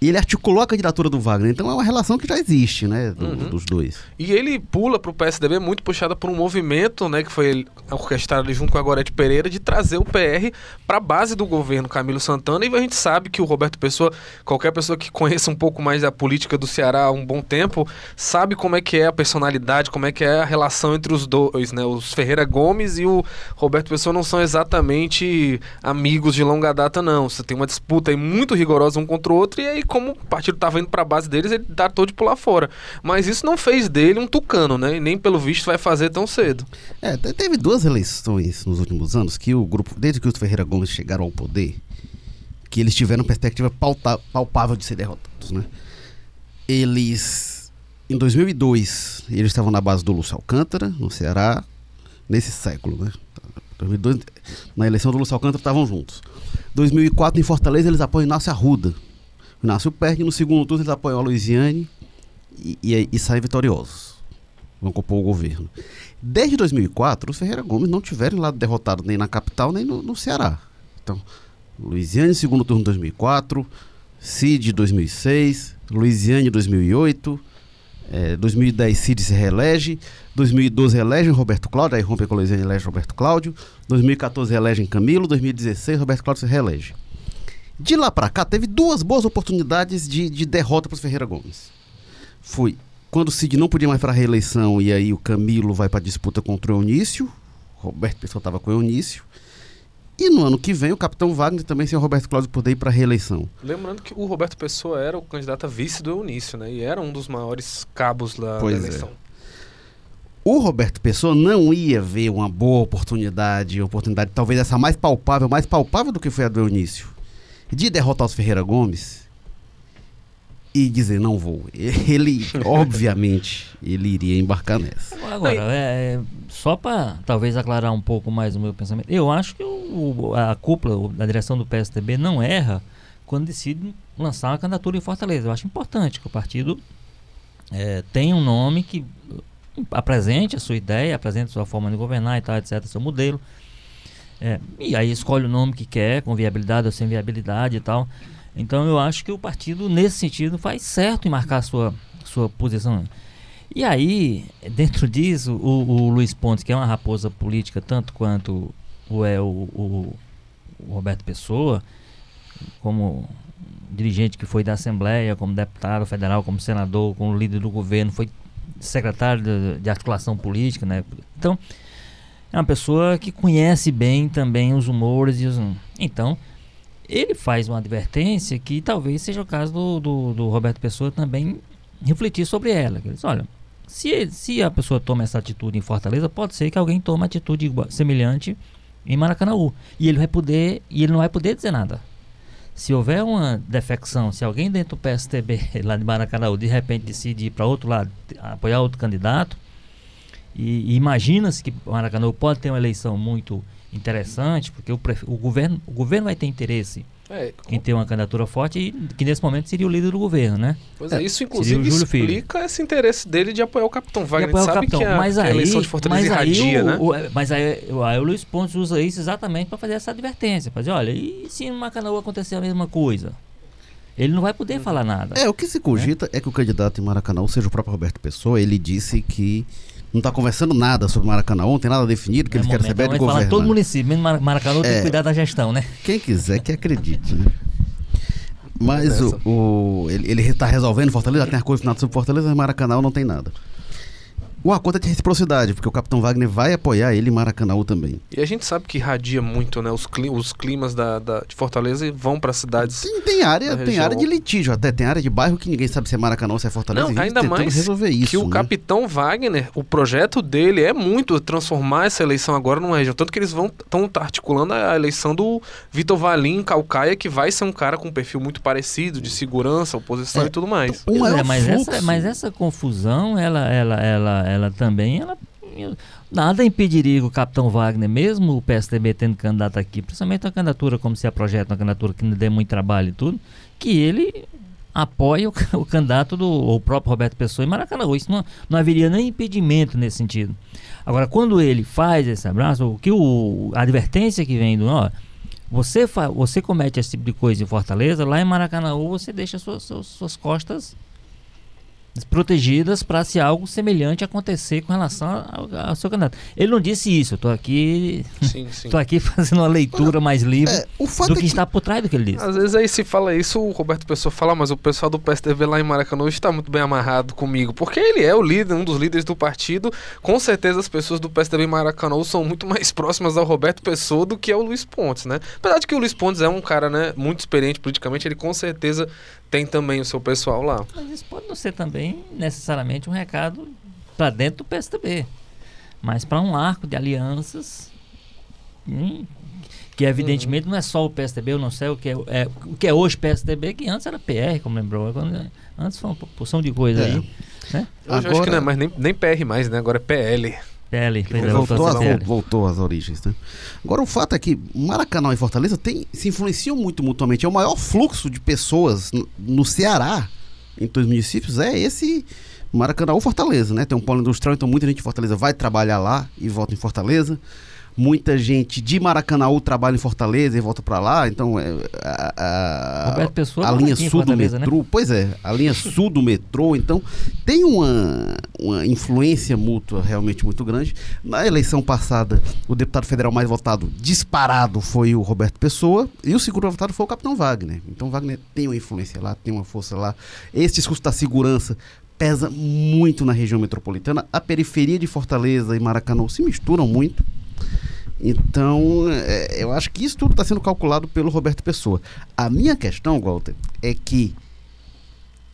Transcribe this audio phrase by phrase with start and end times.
[0.00, 1.50] E ele articulou a candidatura do Wagner.
[1.52, 3.12] Então é uma relação que já existe, né?
[3.12, 3.36] Do, uhum.
[3.48, 3.98] Dos dois.
[4.18, 7.22] E ele pula para o PSDB muito puxada por um movimento, né?
[7.22, 10.52] Que foi orquestrado junto com a Gorete Pereira, de trazer o PR
[10.86, 12.66] para a base do governo Camilo Santana.
[12.66, 14.12] E a gente sabe que o Roberto Pessoa,
[14.44, 17.88] qualquer pessoa que conheça um pouco mais da política do Ceará há um bom tempo,
[18.14, 21.26] sabe como é que é a personalidade, como é que é a relação entre os
[21.26, 21.84] dois, né?
[21.84, 27.30] Os Ferreira Gomes e o Roberto Pessoa não são exatamente amigos de longa data, não.
[27.30, 30.16] Você tem uma disputa aí muito rigorosa um contra o outro e aí como o
[30.16, 32.68] partido estava indo para a base deles, ele datou de pular fora.
[33.02, 34.96] Mas isso não fez dele um tucano, né?
[34.96, 36.64] E nem pelo visto vai fazer tão cedo.
[37.00, 40.90] É, teve duas eleições nos últimos anos que o grupo, desde que os Ferreira Gomes
[40.90, 41.76] chegaram ao poder,
[42.68, 43.70] que eles tiveram perspectiva
[44.32, 45.64] palpável de ser derrotados, né?
[46.68, 47.70] Eles,
[48.10, 51.64] em 2002, eles estavam na base do Lúcio Alcântara, no Ceará,
[52.28, 53.12] nesse século, né?
[53.78, 54.20] 2002,
[54.76, 56.22] na eleição do Lúcio Alcântara estavam juntos.
[56.74, 58.94] 2004 em Fortaleza eles apoiam Inácio Arruda,
[59.66, 61.88] Inácio perde no segundo turno, eles apoiam a Luiziane
[62.56, 64.14] e, e, e saem vitoriosos.
[64.80, 65.68] Vão compor o governo.
[66.22, 70.14] Desde 2004, os Ferreira Gomes não tiveram lado derrotado nem na capital, nem no, no
[70.14, 70.60] Ceará.
[71.02, 71.20] Então,
[71.78, 73.66] Luiziane, segundo turno 2004,
[74.20, 77.40] Cid 2006, Luiziane 2008,
[78.12, 79.98] é, 2010 Cid se reelege,
[80.36, 83.52] 2012 elege Roberto Cláudio, aí rompe com Luiziane e elege Roberto Cláudio,
[83.88, 86.94] 2014 elege Camilo, 2016 Roberto Cláudio se reelege.
[87.78, 91.70] De lá para cá, teve duas boas oportunidades de, de derrota para os Ferreira Gomes.
[92.40, 92.76] Foi
[93.10, 96.00] quando o Cid não podia mais para a reeleição e aí o Camilo vai para
[96.00, 97.30] a disputa contra o Eunício.
[97.74, 99.22] Roberto Pessoa estava com o Eunício.
[100.18, 102.76] E no ano que vem, o capitão Wagner também sem o Roberto Cláudio poder ir
[102.76, 103.46] para a reeleição.
[103.62, 106.72] Lembrando que o Roberto Pessoa era o candidato a vice do Eunício, né?
[106.72, 108.74] E era um dos maiores cabos da, da é.
[108.74, 109.08] eleição.
[109.08, 109.26] É.
[110.42, 115.66] O Roberto Pessoa não ia ver uma boa oportunidade, oportunidade talvez essa mais palpável, mais
[115.66, 117.15] palpável do que foi a do Eunício
[117.70, 119.26] de derrotar os Ferreira Gomes
[120.74, 121.64] e dizer não vou.
[121.74, 125.16] Ele, obviamente, ele iria embarcar nessa.
[125.32, 126.20] Agora, é, é,
[126.50, 130.54] só para talvez aclarar um pouco mais o meu pensamento, eu acho que o, a
[130.54, 132.82] cúpula da direção do PSDB não erra
[133.24, 135.48] quando decide lançar uma candidatura em Fortaleza.
[135.48, 136.78] Eu acho importante que o partido
[137.72, 139.02] é, tenha um nome que
[139.90, 143.40] apresente a sua ideia, apresente a sua forma de governar e tal, etc., seu modelo.
[144.40, 148.08] É, e aí escolhe o nome que quer, com viabilidade ou sem viabilidade e tal.
[148.54, 153.04] Então eu acho que o partido, nesse sentido, faz certo em marcar sua, sua posição.
[153.74, 158.74] E aí, dentro disso, o, o Luiz Pontes, que é uma raposa política tanto quanto
[159.08, 160.14] o, é o, o,
[160.80, 161.82] o Roberto Pessoa,
[162.80, 163.28] como
[163.90, 168.28] dirigente que foi da Assembleia, como deputado federal, como senador, como líder do governo, foi
[168.80, 171.04] secretário de, de articulação política, né?
[171.38, 171.58] Então,
[172.52, 175.60] é uma pessoa que conhece bem também os humores e os.
[175.98, 176.36] Então,
[177.08, 181.60] ele faz uma advertência que talvez seja o caso do, do, do Roberto Pessoa também
[182.04, 182.98] refletir sobre ela.
[182.98, 183.46] Ele diz, olha,
[183.86, 187.66] se, se a pessoa toma essa atitude em Fortaleza, pode ser que alguém tome atitude
[187.66, 188.56] igual, semelhante
[189.06, 189.52] em Maracanã.
[189.98, 192.00] E ele vai poder, e ele não vai poder dizer nada.
[192.74, 197.46] Se houver uma defecção, se alguém dentro do PSTB lá de Maracanã de repente decide
[197.46, 199.56] ir para outro lado, apoiar outro candidato,
[200.56, 205.80] e, e imagina-se que Maracanã pode ter uma eleição muito interessante, porque o, o, governo,
[205.86, 209.68] o governo vai ter interesse é, em ter uma candidatura forte e que nesse momento
[209.68, 210.76] seria o líder do governo, né?
[210.98, 214.54] Pois é, isso inclusive explica esse interesse dele de apoiar o Capitão Wagner.
[214.54, 216.96] A gente sabe capitão, que, a, mas aí, eleição de Fortaleza mas irradia, aí né?
[217.00, 220.70] O, mas aí, aí o Luiz Pontes usa isso exatamente para fazer essa advertência.
[220.70, 223.32] Para dizer, olha, e se no Maracanã acontecer a mesma coisa?
[224.16, 225.38] Ele não vai poder falar nada.
[225.38, 226.38] É, o que se cogita né?
[226.38, 229.66] é que o candidato em Maracanã, seja o próprio Roberto Pessoa, ele disse que
[230.12, 233.08] não está conversando nada sobre Maracanã, não tem nada definido, que é eles querem saber
[233.08, 233.50] do governo.
[233.50, 235.84] todo município, mesmo Maracanã é, tem que cuidar da gestão, né?
[236.04, 237.46] Quem quiser que acredite, né?
[238.78, 243.10] Mas o, o, ele está resolvendo Fortaleza, tem coisa nada sobre Fortaleza, mas Maracanã não
[243.10, 243.50] tem nada.
[244.72, 248.20] Acordo é de reciprocidade, porque o Capitão Wagner vai apoiar ele em Maracanã também.
[248.34, 249.90] E a gente sabe que irradia muito, né?
[249.90, 253.02] Os, clim, os climas da, da, de Fortaleza vão para cidades.
[253.02, 256.08] Tem, tem área, tem área de litígio, até tem área de bairro que ninguém sabe
[256.08, 257.12] se é Maracanã ou se é Fortaleza.
[257.12, 258.50] Não, ainda mais resolver isso, que o né?
[258.50, 263.14] Capitão Wagner, o projeto dele é muito transformar essa eleição agora numa região.
[263.14, 267.64] Tanto que eles vão estão articulando a eleição do Vitor Valim Calcaia, que vai ser
[267.64, 271.04] um cara com um perfil muito parecido, de segurança, oposição é, e tudo mais.
[271.06, 275.36] é, mas, essa, mas essa confusão, ela, ela, ela ela também, ela
[276.30, 280.98] nada impediria que o capitão Wagner, mesmo o PSDB tendo candidato aqui, principalmente uma candidatura
[280.98, 283.38] como se a projeto, uma candidatura que não dê muito trabalho e tudo,
[283.78, 284.44] que ele
[284.94, 288.04] apoie o, o candidato do o próprio Roberto Pessoa em Maracanã.
[288.16, 290.56] Isso não, não haveria nem impedimento nesse sentido.
[291.04, 295.10] Agora, quando ele faz esse abraço, o que o, a advertência que vem do ó,
[295.70, 299.58] você, fa, você comete esse tipo de coisa em Fortaleza, lá em Maracanã você deixa
[299.58, 300.96] suas, suas, suas costas
[302.16, 306.36] desprotegidas para se algo semelhante acontecer com relação ao, ao, seu candidato.
[306.56, 308.88] Ele não disse isso, eu tô aqui sim, sim.
[308.88, 312.02] tô aqui fazendo uma leitura mais livre é, do que, é que, está por trás
[312.02, 312.44] do que ele disse.
[312.44, 315.66] Às vezes aí se fala isso, o Roberto Pessoa fala, mas o pessoal do PSDB
[315.66, 318.98] lá em Maracanã está muito bem amarrado comigo, porque ele é o líder, um dos
[318.98, 319.92] líderes do partido,
[320.22, 324.24] com certeza as pessoas do PSDB em Maracanã são muito mais próximas ao Roberto Pessoa
[324.24, 325.38] do que ao Luiz Pontes, né?
[325.56, 328.52] Apesar de que o Luiz Pontes é um cara, né, muito experiente politicamente, ele com
[328.54, 329.08] certeza
[329.50, 330.84] tem também o seu pessoal lá.
[330.94, 333.68] Mas isso pode não ser também necessariamente um recado
[334.16, 335.26] para dentro do PSDB,
[336.00, 337.90] mas para um arco de alianças
[338.88, 339.24] hum,
[339.96, 340.72] que evidentemente uhum.
[340.72, 342.92] não é só o PSDB, eu não sei o que é, é, o que é
[342.92, 345.12] hoje PSDB, que antes era PR, como lembrou,
[345.78, 347.06] antes foi uma porção de coisa é.
[347.06, 347.30] aí.
[347.72, 347.88] Né?
[348.06, 349.78] Hoje Agora, acho que não é mais nem, nem PR mais, né?
[349.78, 350.54] Agora é PL.
[351.52, 353.34] Voltou, voltou, voltou às origens, né?
[353.84, 357.44] Agora o fato é que Maracanã e Fortaleza tem, se influenciam muito mutuamente.
[357.44, 360.28] É o maior fluxo de pessoas no, no Ceará,
[360.80, 362.24] em dois municípios, é esse
[362.72, 363.84] Maracanã ou Fortaleza, né?
[363.84, 366.76] Tem um polo industrial, então muita gente de Fortaleza vai trabalhar lá e volta em
[366.76, 367.38] Fortaleza
[367.96, 373.30] muita gente de Maracanaú trabalha em Fortaleza e volta para lá, então é, a, a,
[373.30, 374.48] Pessoa a linha sul do né?
[374.48, 374.84] metrô, né?
[374.90, 377.02] pois é, a linha sul do metrô, então
[377.44, 380.94] tem uma, uma influência mútua realmente muito grande.
[381.24, 386.40] Na eleição passada, o deputado federal mais votado disparado foi o Roberto Pessoa e o
[386.40, 387.80] segundo votado foi o Capitão Wagner.
[387.88, 390.14] Então Wagner tem uma influência lá, tem uma força lá.
[390.52, 391.76] Esse discurso da segurança
[392.18, 394.26] pesa muito na região metropolitana.
[394.32, 397.24] A periferia de Fortaleza e Maracanã se misturam muito.
[398.20, 402.00] Então, é, eu acho que isso tudo está sendo calculado pelo Roberto Pessoa.
[402.36, 404.34] A minha questão, Walter, é que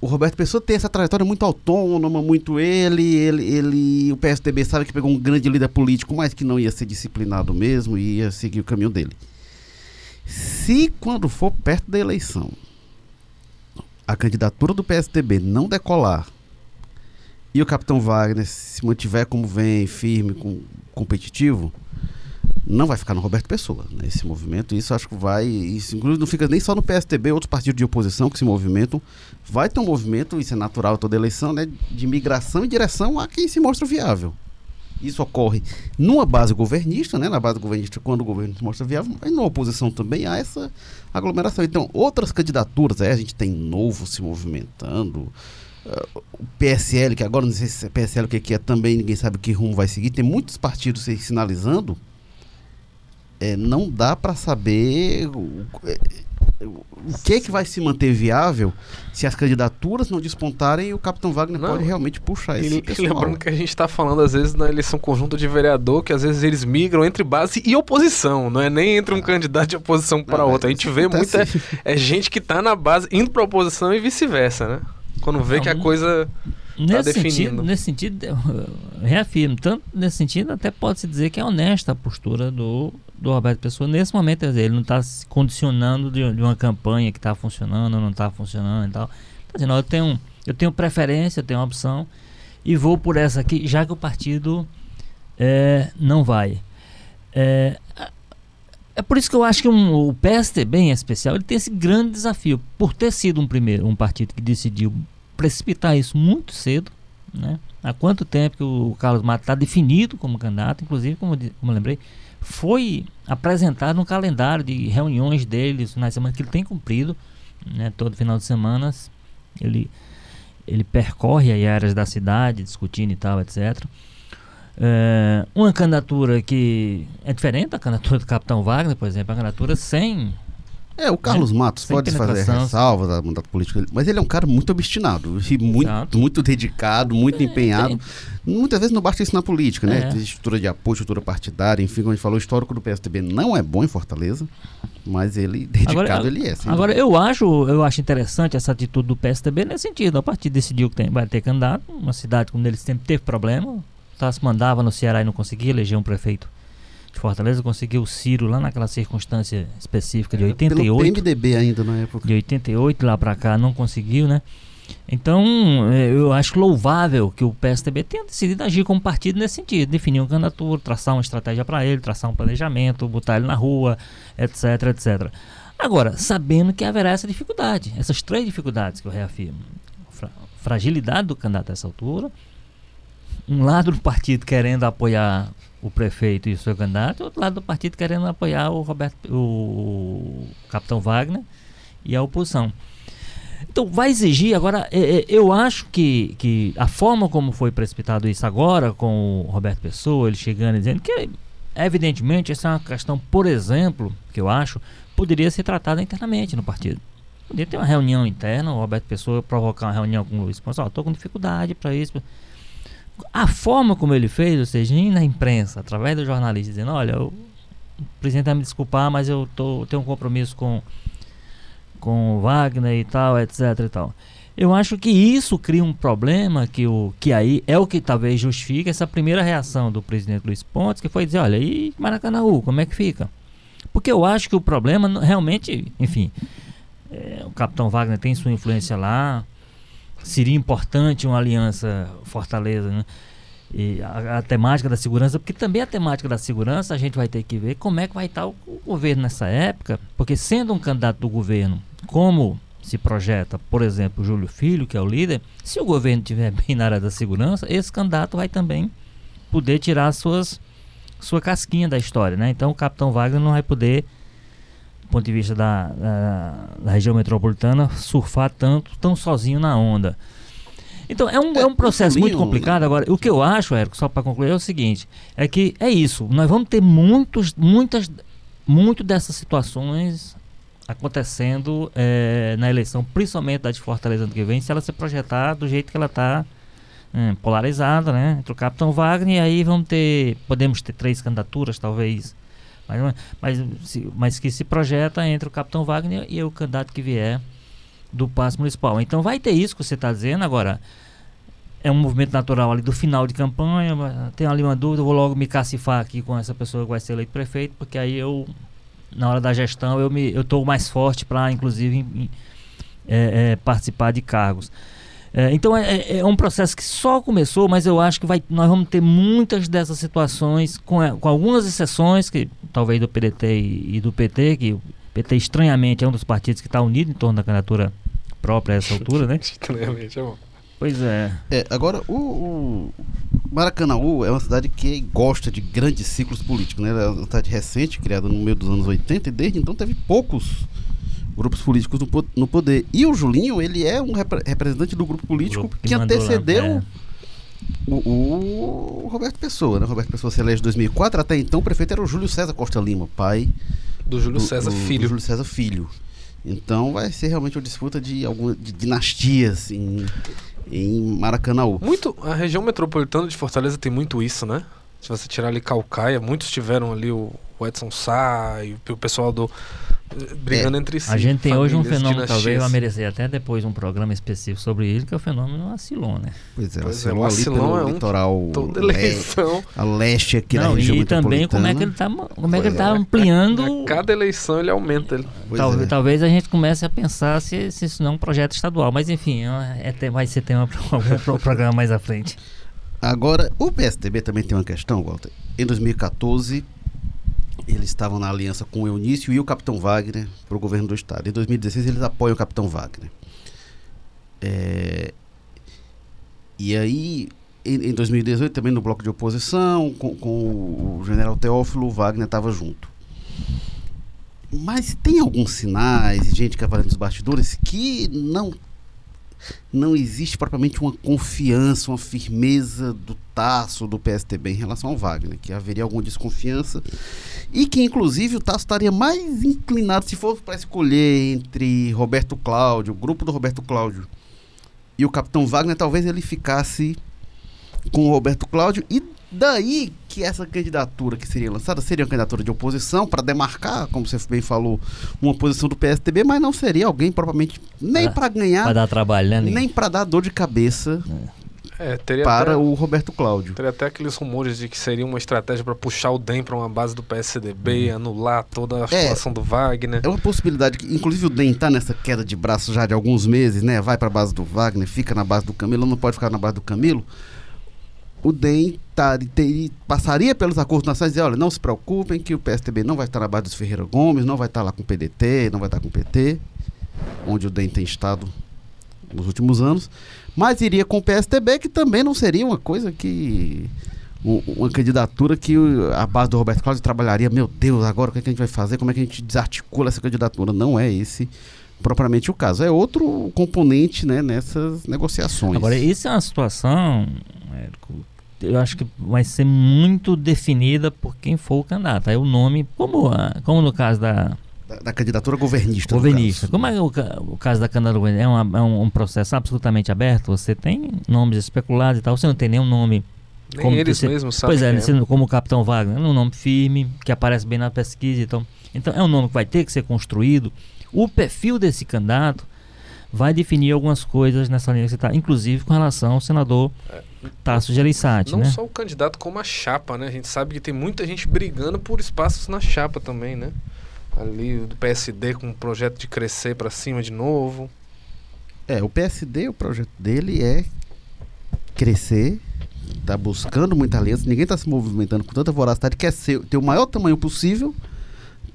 [0.01, 4.85] o Roberto Pessoa tem essa trajetória muito autônoma, muito ele, ele, ele, o PSDB sabe
[4.85, 8.31] que pegou um grande líder político, mas que não ia ser disciplinado mesmo e ia
[8.31, 9.13] seguir o caminho dele.
[10.27, 12.51] Se quando for perto da eleição,
[14.07, 16.27] a candidatura do PSDB não decolar
[17.55, 21.73] e o Capitão Wagner se mantiver como vem, firme, com, competitivo,
[22.67, 24.75] não vai ficar no Roberto Pessoa, né, esse movimento.
[24.75, 25.47] Isso acho que vai.
[25.47, 29.03] Isso, inclusive, não fica nem só no PSTB, outros partidos de oposição que se movimentam.
[29.45, 33.27] Vai ter um movimento, isso é natural toda eleição, né, de migração em direção a
[33.27, 34.33] quem se mostra viável.
[35.03, 35.61] Isso ocorre
[35.99, 39.43] numa base governista, né, na base governista, quando o governo se mostra viável, mas na
[39.43, 40.71] oposição também há essa
[41.13, 41.65] aglomeração.
[41.65, 45.33] Então, outras candidaturas, é, a gente tem novo se movimentando.
[45.85, 48.97] Uh, o PSL, que agora não sei se é PSL o que, que é também,
[48.97, 50.11] ninguém sabe que rumo vai seguir.
[50.11, 51.99] Tem muitos partidos se sinalizando
[53.43, 55.29] é, não dá para saber.
[55.85, 55.99] É,
[56.65, 58.73] o que é que vai se manter viável
[59.13, 61.71] se as candidaturas não despontarem e o Capitão Wagner Não.
[61.71, 63.09] pode realmente puxar esse E, e pessoal.
[63.09, 66.23] lembrando que a gente está falando, às vezes, na eleição conjunta de vereador, que às
[66.23, 70.23] vezes eles migram entre base e oposição, não é nem entre um candidato de oposição
[70.23, 70.69] para Não, outro.
[70.69, 71.17] A gente vê muita.
[71.43, 71.61] acontece.
[71.85, 74.81] É gente que tá na base indo pra oposição e vice-versa, né?
[75.21, 76.29] Quando vê Não, que a não- coisa.
[76.79, 77.31] Nesse definindo.
[77.35, 78.37] sentido, nesse sentido, eu
[79.03, 83.61] reafirmo, tanto nesse sentido, até pode-se dizer que é honesta a postura do, do Roberto
[83.61, 83.87] Pessoa.
[83.89, 88.01] Nesse momento, ele não está se condicionando de, de uma campanha que está funcionando ou
[88.01, 89.05] não está funcionando e tal.
[89.43, 92.07] Está dizendo, eu tenho, eu tenho preferência, eu tenho opção
[92.65, 94.67] e vou por essa aqui, já que o partido
[95.39, 96.61] é, não vai.
[97.33, 97.79] É,
[98.97, 101.71] é por isso que eu acho que um- o PSDB em especial ele tem esse
[101.71, 104.93] grande desafio por ter sido um primeiro um partido que decidiu
[105.37, 106.91] precipitar isso muito cedo,
[107.33, 107.59] né?
[107.83, 111.75] Há quanto tempo que o Carlos Mato está definido como candidato, inclusive como, como eu
[111.75, 111.99] lembrei,
[112.43, 117.17] foi apresentado um calendário de reuniões dele, os finais de semana que ele tem cumprido,
[117.65, 117.93] né?
[117.97, 118.93] Todo final de semana
[119.61, 119.91] ele
[120.67, 123.85] ele percorre aí áreas da cidade discutindo e tal, etc.
[124.77, 129.77] É, uma candidatura que é diferente da candidatura do Capitão Wagner, por exemplo, a candidatura
[129.77, 130.33] sem
[130.97, 134.27] É, o Carlos Matos Sem pode fazer ressalvas da mandato político, mas ele é um
[134.27, 136.19] cara muito obstinado e muito, Exato.
[136.19, 137.99] muito dedicado, muito empenhado.
[138.45, 139.99] Muitas vezes não basta isso na política, né?
[139.99, 140.09] É.
[140.09, 143.23] Tem Estrutura de apoio, estrutura partidária, enfim, como a gente falou, o histórico do PSDB
[143.23, 144.47] não é bom em Fortaleza,
[145.07, 146.55] mas ele, dedicado, Agora, ele é.
[146.67, 147.01] Agora, dúvida.
[147.01, 150.19] eu acho, eu acho interessante essa atitude do PSDB nesse sentido.
[150.19, 153.83] A partir decidiu que tem, vai ter candidato, uma cidade como ele sempre teve problema.
[154.19, 156.49] Tá, se mandava no Ceará e não conseguia eleger um prefeito
[157.13, 161.13] de Fortaleza, conseguiu o Ciro lá naquela circunstância específica de Pelo 88.
[161.15, 162.27] PMDB ainda na época.
[162.27, 164.41] De 88 lá pra cá não conseguiu, né?
[165.09, 165.45] Então,
[165.93, 170.21] eh, eu acho louvável que o PSDB tenha decidido agir como partido nesse sentido, definir
[170.21, 173.97] uma candidatura, traçar uma estratégia para ele, traçar um planejamento, botar ele na rua,
[174.37, 175.31] etc, etc.
[175.79, 179.59] Agora, sabendo que haverá essa dificuldade, essas três dificuldades que eu reafirmo:
[180.11, 182.31] Fra- fragilidade do candidato a essa altura,
[183.49, 185.49] um lado do partido querendo apoiar
[185.83, 189.17] o prefeito e o seu candidato, e outro lado do partido querendo apoiar o Roberto,
[189.29, 191.43] o Capitão Wagner
[192.05, 192.73] e a oposição.
[193.69, 194.89] Então vai exigir agora.
[194.91, 199.51] é, é, eu acho que, que a forma como foi precipitado isso agora com o
[199.51, 201.29] Roberto Pessoa, ele chegando e dizendo que
[201.75, 204.81] evidentemente essa é uma questão, por exemplo, que eu acho
[205.17, 207.01] poderia ser tratada internamente no partido.
[207.49, 210.89] Poderia ter uma reunião interna, o Roberto Pessoa provocar uma reunião com o Luiz ó,
[210.89, 212.23] tô com dificuldade para isso.
[213.33, 217.21] A forma como ele fez, ou seja, ir na imprensa, através do jornalista, dizendo, olha,
[217.21, 217.33] o
[218.21, 220.83] presidente vai me desculpar, mas eu tô, tenho um compromisso com
[222.03, 224.13] com o Wagner e tal, etc e tal.
[224.57, 228.41] Eu acho que isso cria um problema que, o, que aí é o que talvez
[228.41, 232.81] justifique essa primeira reação do presidente Luiz Pontes, que foi dizer, olha, e Maracanãú, como
[232.81, 233.31] é que fica?
[233.93, 236.31] Porque eu acho que o problema realmente, enfim,
[237.11, 239.45] é, o Capitão Wagner tem sua influência lá,
[240.23, 243.05] seria importante uma aliança Fortaleza, né?
[243.75, 247.27] E a, a temática da segurança, porque também a temática da segurança a gente vai
[247.27, 250.75] ter que ver como é que vai estar o, o governo nessa época, porque sendo
[250.75, 255.41] um candidato do governo, como se projeta, por exemplo, Júlio Filho, que é o líder,
[255.65, 258.91] se o governo estiver bem na área da segurança, esse candidato vai também
[259.51, 260.61] poder tirar suas
[261.21, 262.51] sua casquinha da história, né?
[262.51, 264.05] Então o Capitão Wagner não vai poder,
[265.13, 270.17] ponto de vista da, da, da região metropolitana, surfar tanto, tão sozinho na onda.
[271.09, 272.83] Então é um, é um processo muito complicado.
[272.83, 275.91] Agora, o que eu acho, Érico, só para concluir, é o seguinte: é que é
[275.91, 276.27] isso.
[276.31, 278.11] Nós vamos ter muitos, muitas,
[278.67, 280.35] muito dessas situações
[280.89, 285.55] acontecendo eh, na eleição, principalmente da de Fortaleza ano que vem, se ela se projetar
[285.55, 286.45] do jeito que ela está
[287.43, 288.37] polarizada, né?
[288.39, 292.35] Entre o Capitão Wagner e aí vamos ter, podemos ter três candidaturas, talvez,
[292.89, 293.65] mas, mas,
[294.17, 297.41] mas que se projeta entre o Capitão Wagner e o candidato que vier
[298.13, 299.01] do passo municipal.
[299.01, 300.81] Então vai ter isso que você está dizendo agora.
[301.85, 303.97] É um movimento natural ali do final de campanha.
[304.37, 307.15] Tem ali uma dúvida, vou logo me cacifar aqui com essa pessoa que vai ser
[307.15, 308.47] eleito prefeito, porque aí eu,
[309.11, 312.31] na hora da gestão, eu estou mais forte para, inclusive, em- em-
[313.09, 314.71] é, é, participar de cargos.
[315.35, 318.43] É, então é, é- é um processo que só começou, mas eu acho que vai,
[318.51, 323.47] nós vamos ter muitas dessas situações, com, a- com algumas exceções, que talvez do PDT
[323.59, 324.83] e, e do PT, que o
[325.15, 327.93] PT estranhamente é um dos partidos que está unido em torno da candidatura
[328.43, 329.39] própria a essa altura, né?
[329.41, 330.37] Estranhamente, é bom.
[330.79, 331.33] Pois é.
[331.51, 332.95] É, agora, o, o
[333.53, 336.91] Maracanaú é uma cidade que gosta de grandes ciclos políticos, né?
[336.91, 339.95] Ela é uma cidade recente, criada no meio dos anos 80, e desde então teve
[339.95, 340.67] poucos
[341.43, 342.87] grupos políticos no, no poder.
[342.93, 346.65] E o Julinho, ele é um repre- representante do grupo político Grupo que, lá, antecedeu
[346.65, 346.83] é.
[347.87, 347.95] o,
[349.05, 349.87] o Roberto Pessoa, né?
[349.87, 352.81] Roberto Pessoa se elege em 2004, até então o prefeito era o Júlio César Costa
[352.81, 353.49] Lima, pai
[354.07, 355.09] Do Júlio do- César do- do Filho.
[355.09, 355.89] Júlio César Filho.
[356.45, 360.05] Então vai ser realmente uma disputa de alguma de dinastias em,
[360.71, 361.79] em Maracanãú.
[361.81, 364.65] Muito, a região metropolitana de Fortaleza tem muito isso, né?
[365.01, 369.33] Se você tirar ali Calcaia, muitos tiveram ali o, o Edson Sá e o pessoal
[369.33, 369.49] do
[370.39, 371.11] brigando é, entre si.
[371.11, 372.39] A gente tem hoje um fenômeno, dinastias.
[372.39, 376.19] talvez vai merecer até depois um programa específico sobre ele, que é o fenômeno Acilon,
[376.19, 376.33] né?
[376.55, 379.63] Pois é, pois é, o Acilon é um litoral toda eleição.
[379.77, 382.61] a leste aqui Não, da região E também como é que ele está como é
[382.61, 382.91] que ele tá é.
[382.91, 383.63] ampliando...
[383.63, 385.15] A, a cada eleição ele aumenta.
[385.15, 385.27] Ele.
[385.57, 385.87] Talvez, é.
[385.87, 389.09] talvez a gente comece a pensar se, se isso não é um projeto estadual, mas
[389.09, 392.37] enfim, é, é, vai ser tema para algum programa mais à frente.
[393.01, 395.31] Agora, o PSDB também tem uma questão, Walter.
[395.59, 396.65] Em 2014,
[397.67, 400.95] eles estavam na aliança com o Eunício e o Capitão Wagner para o governo do
[400.95, 401.29] Estado.
[401.29, 403.11] Em 2016, eles apoiam o Capitão Wagner.
[404.41, 405.15] É,
[406.59, 407.29] e aí,
[407.65, 412.27] em, em, 2018, também no bloco de oposição, com, com o general Teófilo, o Wagner
[412.27, 412.89] estava junto.
[414.53, 418.53] Mas tem alguns sinais, gente que nos bastidores, que não
[419.73, 425.39] não existe propriamente uma confiança, uma firmeza do Tasso, do PSTB em relação ao Wagner,
[425.41, 426.83] que haveria alguma desconfiança.
[427.53, 432.93] E que inclusive o Tasso estaria mais inclinado, se fosse para escolher entre Roberto Cláudio,
[432.93, 434.07] o grupo do Roberto Cláudio
[434.99, 436.97] e o Capitão Wagner, talvez ele ficasse
[437.91, 439.03] com o Roberto Cláudio e
[439.33, 444.07] Daí que essa candidatura que seria lançada seria uma candidatura de oposição para demarcar, como
[444.07, 444.79] você bem falou,
[445.23, 449.31] uma posição do PSDB, mas não seria alguém propriamente nem para ganhar, para dar trabalho,
[449.31, 451.03] né, nem para dar dor de cabeça.
[451.79, 453.55] É, para até, o Roberto Cláudio.
[453.55, 456.69] Teria até aqueles rumores de que seria uma estratégia para puxar o DEM para uma
[456.69, 457.97] base do PSDB, uhum.
[457.97, 460.01] anular toda a situação é, do Wagner.
[460.05, 463.27] É uma possibilidade que, inclusive, o DEM está nessa queda de braço já de alguns
[463.27, 463.81] meses, né?
[463.81, 466.39] Vai para a base do Wagner, fica na base do Camilo, não pode ficar na
[466.39, 467.05] base do Camilo
[468.23, 472.35] o DEM tá, ter, passaria pelos acordos nacionais e dizer, olha, não se preocupem que
[472.35, 474.83] o PSTB não vai estar na base dos Ferreira Gomes, não vai estar lá com
[474.83, 476.39] o PDT, não vai estar com o PT,
[477.27, 478.29] onde o DEM tem estado
[479.13, 479.91] nos últimos anos,
[480.37, 483.69] mas iria com o PSTB, que também não seria uma coisa que
[484.25, 485.57] uma candidatura que
[485.97, 488.39] a base do Roberto Cláudio trabalharia, meu Deus, agora o que, é que a gente
[488.39, 488.79] vai fazer?
[488.79, 490.53] Como é que a gente desarticula essa candidatura?
[490.53, 491.29] Não é esse
[491.83, 492.63] propriamente o caso.
[492.63, 495.57] É outro componente né, nessas negociações.
[495.57, 497.09] Agora, isso é uma situação,
[497.53, 497.93] Érico,
[498.43, 502.09] eu acho que vai ser muito definida por quem for o candidato.
[502.09, 503.11] Aí o nome, como,
[503.45, 504.37] como no caso da,
[504.69, 505.95] da, da candidatura governista.
[505.95, 506.49] Governista.
[506.49, 510.27] Como é o, o, caso da candidatura é, uma, é um, um, processo absolutamente aberto?
[510.27, 513.05] Você tem nomes especulados e tal, você não tem nenhum nome.
[513.55, 514.59] Nem como eles você, mesmos sabem.
[514.59, 517.71] Pois é, é, como o Capitão Wagner, é um nome firme, que aparece bem na
[517.71, 518.23] pesquisa.
[518.23, 520.53] Então, então é um nome que vai ter que ser construído.
[520.93, 522.47] O perfil desse candidato
[523.13, 527.03] vai definir algumas coisas nessa linha que você está, inclusive com relação ao senador é,
[527.45, 528.45] Tasso Gereissati, Não né?
[528.47, 530.07] só o candidato, como a chapa, né?
[530.09, 533.53] A gente sabe que tem muita gente brigando por espaços na chapa também, né?
[534.17, 537.71] Ali do PSD com um projeto de crescer para cima de novo.
[538.67, 540.65] É, o PSD, o projeto dele é
[541.75, 542.41] crescer,
[543.05, 546.63] tá buscando muita aliança, ninguém está se movimentando com tanta voracidade, quer ser, ter o
[546.63, 547.75] maior tamanho possível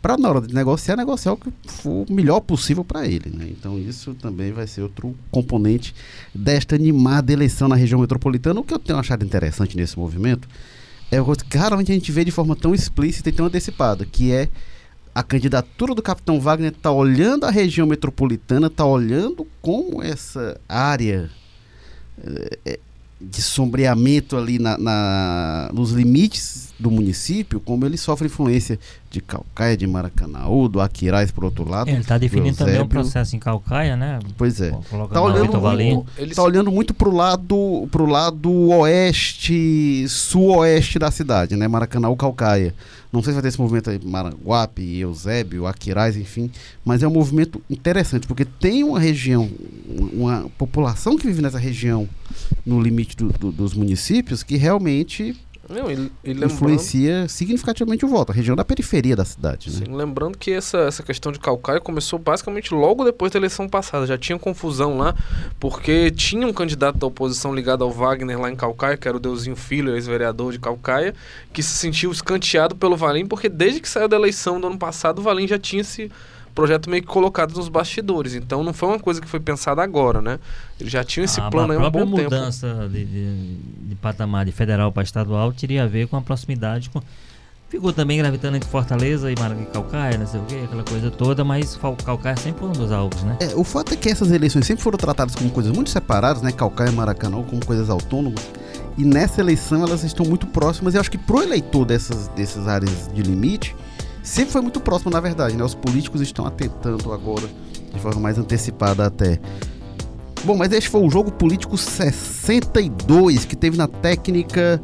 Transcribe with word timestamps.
para 0.07 0.17
na 0.17 0.29
hora 0.29 0.39
de 0.39 0.55
negociar, 0.55 0.95
negociar 0.95 1.33
o 1.33 1.37
que 1.37 1.51
for 1.65 2.05
o 2.09 2.13
melhor 2.13 2.39
possível 2.39 2.81
para 2.81 3.05
ele. 3.05 3.29
Né? 3.29 3.49
Então 3.51 3.77
isso 3.77 4.13
também 4.13 4.53
vai 4.53 4.65
ser 4.65 4.81
outro 4.81 5.13
componente 5.29 5.93
desta 6.33 6.75
animada 6.75 7.33
eleição 7.33 7.67
na 7.67 7.75
região 7.75 7.99
metropolitana. 7.99 8.57
O 8.61 8.63
que 8.63 8.73
eu 8.73 8.79
tenho 8.79 8.97
achado 8.97 9.25
interessante 9.25 9.75
nesse 9.75 9.99
movimento 9.99 10.47
é 11.11 11.19
o 11.19 11.35
que 11.35 11.57
raramente 11.57 11.91
a 11.91 11.93
gente 11.93 12.09
vê 12.09 12.23
de 12.23 12.31
forma 12.31 12.55
tão 12.55 12.73
explícita 12.73 13.27
e 13.27 13.33
tão 13.33 13.47
antecipada, 13.47 14.05
que 14.05 14.31
é 14.31 14.47
a 15.13 15.21
candidatura 15.21 15.93
do 15.93 16.01
capitão 16.01 16.39
Wagner 16.39 16.71
está 16.71 16.89
olhando 16.89 17.45
a 17.45 17.51
região 17.51 17.85
metropolitana, 17.85 18.67
está 18.67 18.85
olhando 18.85 19.45
como 19.61 20.01
essa 20.01 20.57
área 20.69 21.29
é, 22.65 22.79
de 23.19 23.41
sombreamento 23.41 24.37
ali 24.37 24.59
na, 24.59 24.77
na, 24.77 25.71
nos 25.73 25.91
limites 25.91 26.67
do 26.79 26.91
município, 26.91 27.59
como 27.59 27.85
ele 27.85 27.97
sofre 27.97 28.27
influência 28.27 28.79
de 29.09 29.19
Calcaia, 29.19 29.75
de 29.75 29.87
Maracanaú, 29.87 30.67
do 30.67 30.79
Aquiraz, 30.79 31.31
por 31.31 31.43
outro 31.43 31.67
lado. 31.67 31.89
Ele 31.89 31.99
está 31.99 32.17
definindo 32.17 32.55
também 32.55 32.79
um 32.79 32.87
processo 32.87 33.35
em 33.35 33.39
Calcaia, 33.39 33.95
né? 33.95 34.19
Pois 34.37 34.61
é. 34.61 34.67
Está 34.69 35.21
olhando, 35.21 35.59
muito, 35.59 36.35
tá 36.35 36.43
olhando 36.43 36.71
muito 36.71 36.93
para 36.93 37.09
o 37.09 37.15
lado, 37.15 37.87
pro 37.91 38.05
lado 38.05 38.51
oeste, 38.69 40.05
sul-oeste 40.07 40.99
da 40.99 41.09
cidade, 41.09 41.55
né? 41.55 41.67
Maracanaú, 41.67 42.15
Calcaia. 42.15 42.75
Não 43.17 43.23
sei 43.23 43.31
se 43.31 43.35
vai 43.35 43.41
ter 43.41 43.47
esse 43.47 43.59
movimento 43.59 43.89
aí, 43.89 43.99
Maranguape, 44.03 44.99
Eusébio, 44.99 45.65
Aquiraz, 45.65 46.15
enfim, 46.15 46.51
mas 46.85 47.01
é 47.01 47.07
um 47.07 47.11
movimento 47.11 47.59
interessante, 47.67 48.27
porque 48.27 48.45
tem 48.45 48.83
uma 48.83 48.99
região, 48.99 49.49
uma 50.13 50.47
população 50.55 51.17
que 51.17 51.25
vive 51.25 51.41
nessa 51.41 51.57
região, 51.57 52.07
no 52.63 52.79
limite 52.79 53.17
do, 53.17 53.29
do, 53.29 53.51
dos 53.51 53.73
municípios, 53.73 54.43
que 54.43 54.55
realmente 54.55 55.35
não, 55.69 55.91
e, 55.91 56.11
e 56.23 56.31
influencia 56.31 57.27
significativamente 57.27 58.05
o 58.05 58.07
voto, 58.07 58.31
a 58.31 58.35
região 58.35 58.55
da 58.55 58.63
periferia 58.63 59.15
da 59.15 59.25
cidade. 59.25 59.69
Né? 59.69 59.85
Sim, 59.85 59.95
lembrando 59.95 60.37
que 60.37 60.51
essa, 60.51 60.79
essa 60.79 61.03
questão 61.03 61.31
de 61.31 61.39
Calcaia 61.39 61.79
começou 61.79 62.17
basicamente 62.17 62.73
logo 62.73 63.03
depois 63.03 63.31
da 63.31 63.39
eleição 63.39 63.67
passada. 63.67 64.05
Já 64.05 64.17
tinha 64.17 64.39
confusão 64.39 64.97
lá, 64.97 65.15
porque 65.59 66.09
tinha 66.11 66.47
um 66.47 66.53
candidato 66.53 66.97
da 66.97 67.07
oposição 67.07 67.53
ligado 67.53 67.83
ao 67.83 67.91
Wagner 67.91 68.39
lá 68.39 68.49
em 68.49 68.55
Calcaia, 68.55 68.95
que 68.95 69.07
era 69.07 69.17
o 69.17 69.19
Deusinho 69.19 69.55
Filho, 69.55 69.93
ex-vereador 69.93 70.53
de 70.53 70.59
Calcaia, 70.59 71.13
que 71.51 71.61
se 71.61 71.73
sentiu 71.73 72.11
escanteado 72.11 72.75
pelo 72.75 72.95
Valim, 72.95 73.25
porque 73.25 73.49
desde 73.49 73.81
que 73.81 73.89
saiu 73.89 74.07
da 74.07 74.15
eleição 74.15 74.61
do 74.61 74.67
ano 74.67 74.77
passado, 74.77 75.19
o 75.19 75.21
Valim 75.21 75.47
já 75.47 75.59
tinha 75.59 75.83
se 75.83 76.09
projeto 76.57 76.89
meio 76.89 77.03
que 77.03 77.07
colocado 77.07 77.55
nos 77.55 77.69
bastidores. 77.69 78.33
Então 78.33 78.63
não 78.63 78.73
foi 78.73 78.89
uma 78.89 78.99
coisa 78.99 79.21
que 79.21 79.27
foi 79.27 79.39
pensada 79.39 79.83
agora, 79.83 80.23
né? 80.23 80.39
Eles 80.79 80.91
já 80.91 81.03
tinham 81.03 81.23
esse 81.23 81.39
a, 81.39 81.51
plano 81.51 81.71
aí 81.71 81.77
há 81.77 81.87
um 81.87 81.91
bom 81.91 82.15
tempo. 82.15 82.33
A 82.33 82.39
mudança 82.39 82.89
de, 82.91 83.05
de, 83.05 83.55
de, 83.89 83.95
patamar 83.95 84.43
de 84.43 84.51
federal 84.51 84.91
para 84.91 85.03
estadual 85.03 85.53
teria 85.53 85.83
a 85.83 85.87
ver 85.87 86.07
com 86.07 86.17
a 86.17 86.21
proximidade 86.21 86.89
com... 86.89 86.99
Ficou 87.69 87.93
também 87.93 88.17
gravitando 88.17 88.55
entre 88.55 88.67
Fortaleza 88.67 89.29
e 89.29 89.35
Maracanã 89.37 89.65
Calcaia, 89.65 90.17
não 90.17 90.25
sei 90.25 90.39
o 90.39 90.45
quê, 90.45 90.61
aquela 90.63 90.83
coisa 90.83 91.11
toda, 91.11 91.43
mas 91.43 91.77
Calcaia 92.03 92.37
sempre 92.37 92.61
foi 92.61 92.69
um 92.69 92.71
dos 92.71 92.91
alvos, 92.93 93.21
né? 93.23 93.37
É, 93.41 93.53
o 93.55 93.63
fato 93.63 93.93
é 93.93 93.97
que 93.97 94.09
essas 94.09 94.31
eleições 94.31 94.65
sempre 94.65 94.81
foram 94.81 94.97
tratadas 94.97 95.35
como 95.35 95.51
coisas 95.51 95.71
muito 95.73 95.89
separadas, 95.89 96.41
né? 96.41 96.51
Calcaia 96.51 96.89
e 96.89 96.93
Maracanã 96.93 97.43
como 97.43 97.63
coisas 97.63 97.89
autônomas. 97.89 98.41
E 98.97 99.03
nessa 99.03 99.41
eleição 99.41 99.83
elas 99.83 100.03
estão 100.03 100.25
muito 100.25 100.47
próximas. 100.47 100.95
E 100.95 100.97
acho 100.97 101.11
que 101.11 101.17
pro 101.17 101.43
eleitor 101.43 101.85
dessas, 101.85 102.29
dessas 102.29 102.69
áreas 102.69 103.11
de 103.13 103.21
limite, 103.21 103.75
sempre 104.27 104.51
foi 104.51 104.61
muito 104.61 104.79
próximo, 104.79 105.11
na 105.11 105.19
verdade. 105.19 105.55
Né? 105.55 105.63
Os 105.63 105.73
políticos 105.73 106.21
estão 106.21 106.45
atentando 106.45 107.11
agora 107.11 107.47
de 107.93 107.99
forma 107.99 108.21
mais 108.21 108.37
antecipada 108.37 109.05
até. 109.05 109.39
Bom, 110.43 110.55
mas 110.55 110.71
este 110.71 110.89
foi 110.89 111.01
o 111.01 111.09
Jogo 111.09 111.31
Político 111.31 111.77
62, 111.77 113.45
que 113.45 113.55
teve 113.55 113.75
na 113.75 113.87
técnica 113.87 114.81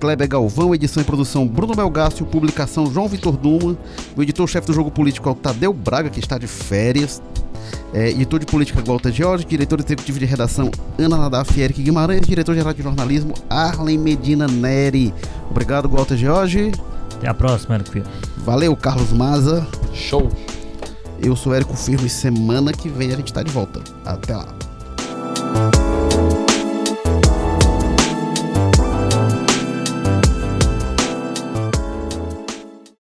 Kleber 0.00 0.28
Galvão, 0.28 0.74
edição 0.74 1.02
e 1.02 1.06
produção 1.06 1.46
Bruno 1.46 1.74
Belgácio, 1.74 2.26
publicação 2.26 2.86
João 2.86 3.08
Vitor 3.08 3.36
Duma, 3.36 3.76
o 4.16 4.22
editor-chefe 4.22 4.66
do 4.66 4.72
Jogo 4.72 4.90
Político 4.90 5.28
é 5.28 5.32
o 5.32 5.34
Tadeu 5.34 5.72
Braga, 5.72 6.10
que 6.10 6.18
está 6.18 6.36
de 6.36 6.46
férias, 6.46 7.22
é, 7.92 8.10
editor 8.10 8.40
de 8.40 8.46
política 8.46 8.82
Walter 8.84 9.12
George, 9.12 9.44
diretor 9.44 9.80
executivo 9.80 10.18
de 10.18 10.24
redação 10.24 10.70
Ana 10.98 11.16
Nadaf 11.16 11.58
Eric 11.60 11.82
Guimarães, 11.82 12.26
diretor-geral 12.26 12.72
de 12.72 12.82
jornalismo 12.82 13.34
Arlen 13.48 13.98
Medina 13.98 14.46
Neri. 14.46 15.14
Obrigado, 15.50 15.88
Walter 15.88 16.16
George. 16.16 16.72
Até 17.18 17.28
a 17.28 17.34
próxima, 17.34 17.74
Érico 17.74 17.90
Filho. 17.90 18.06
Valeu, 18.38 18.76
Carlos 18.76 19.12
Maza. 19.12 19.66
Show. 19.92 20.30
Eu 21.20 21.34
sou 21.34 21.52
Érico 21.52 21.76
Firmo 21.76 22.06
e 22.06 22.08
semana 22.10 22.72
que 22.72 22.88
vem 22.88 23.12
a 23.12 23.16
gente 23.16 23.26
está 23.26 23.42
de 23.42 23.50
volta. 23.50 23.80
Até 24.04 24.36
lá. 24.36 24.46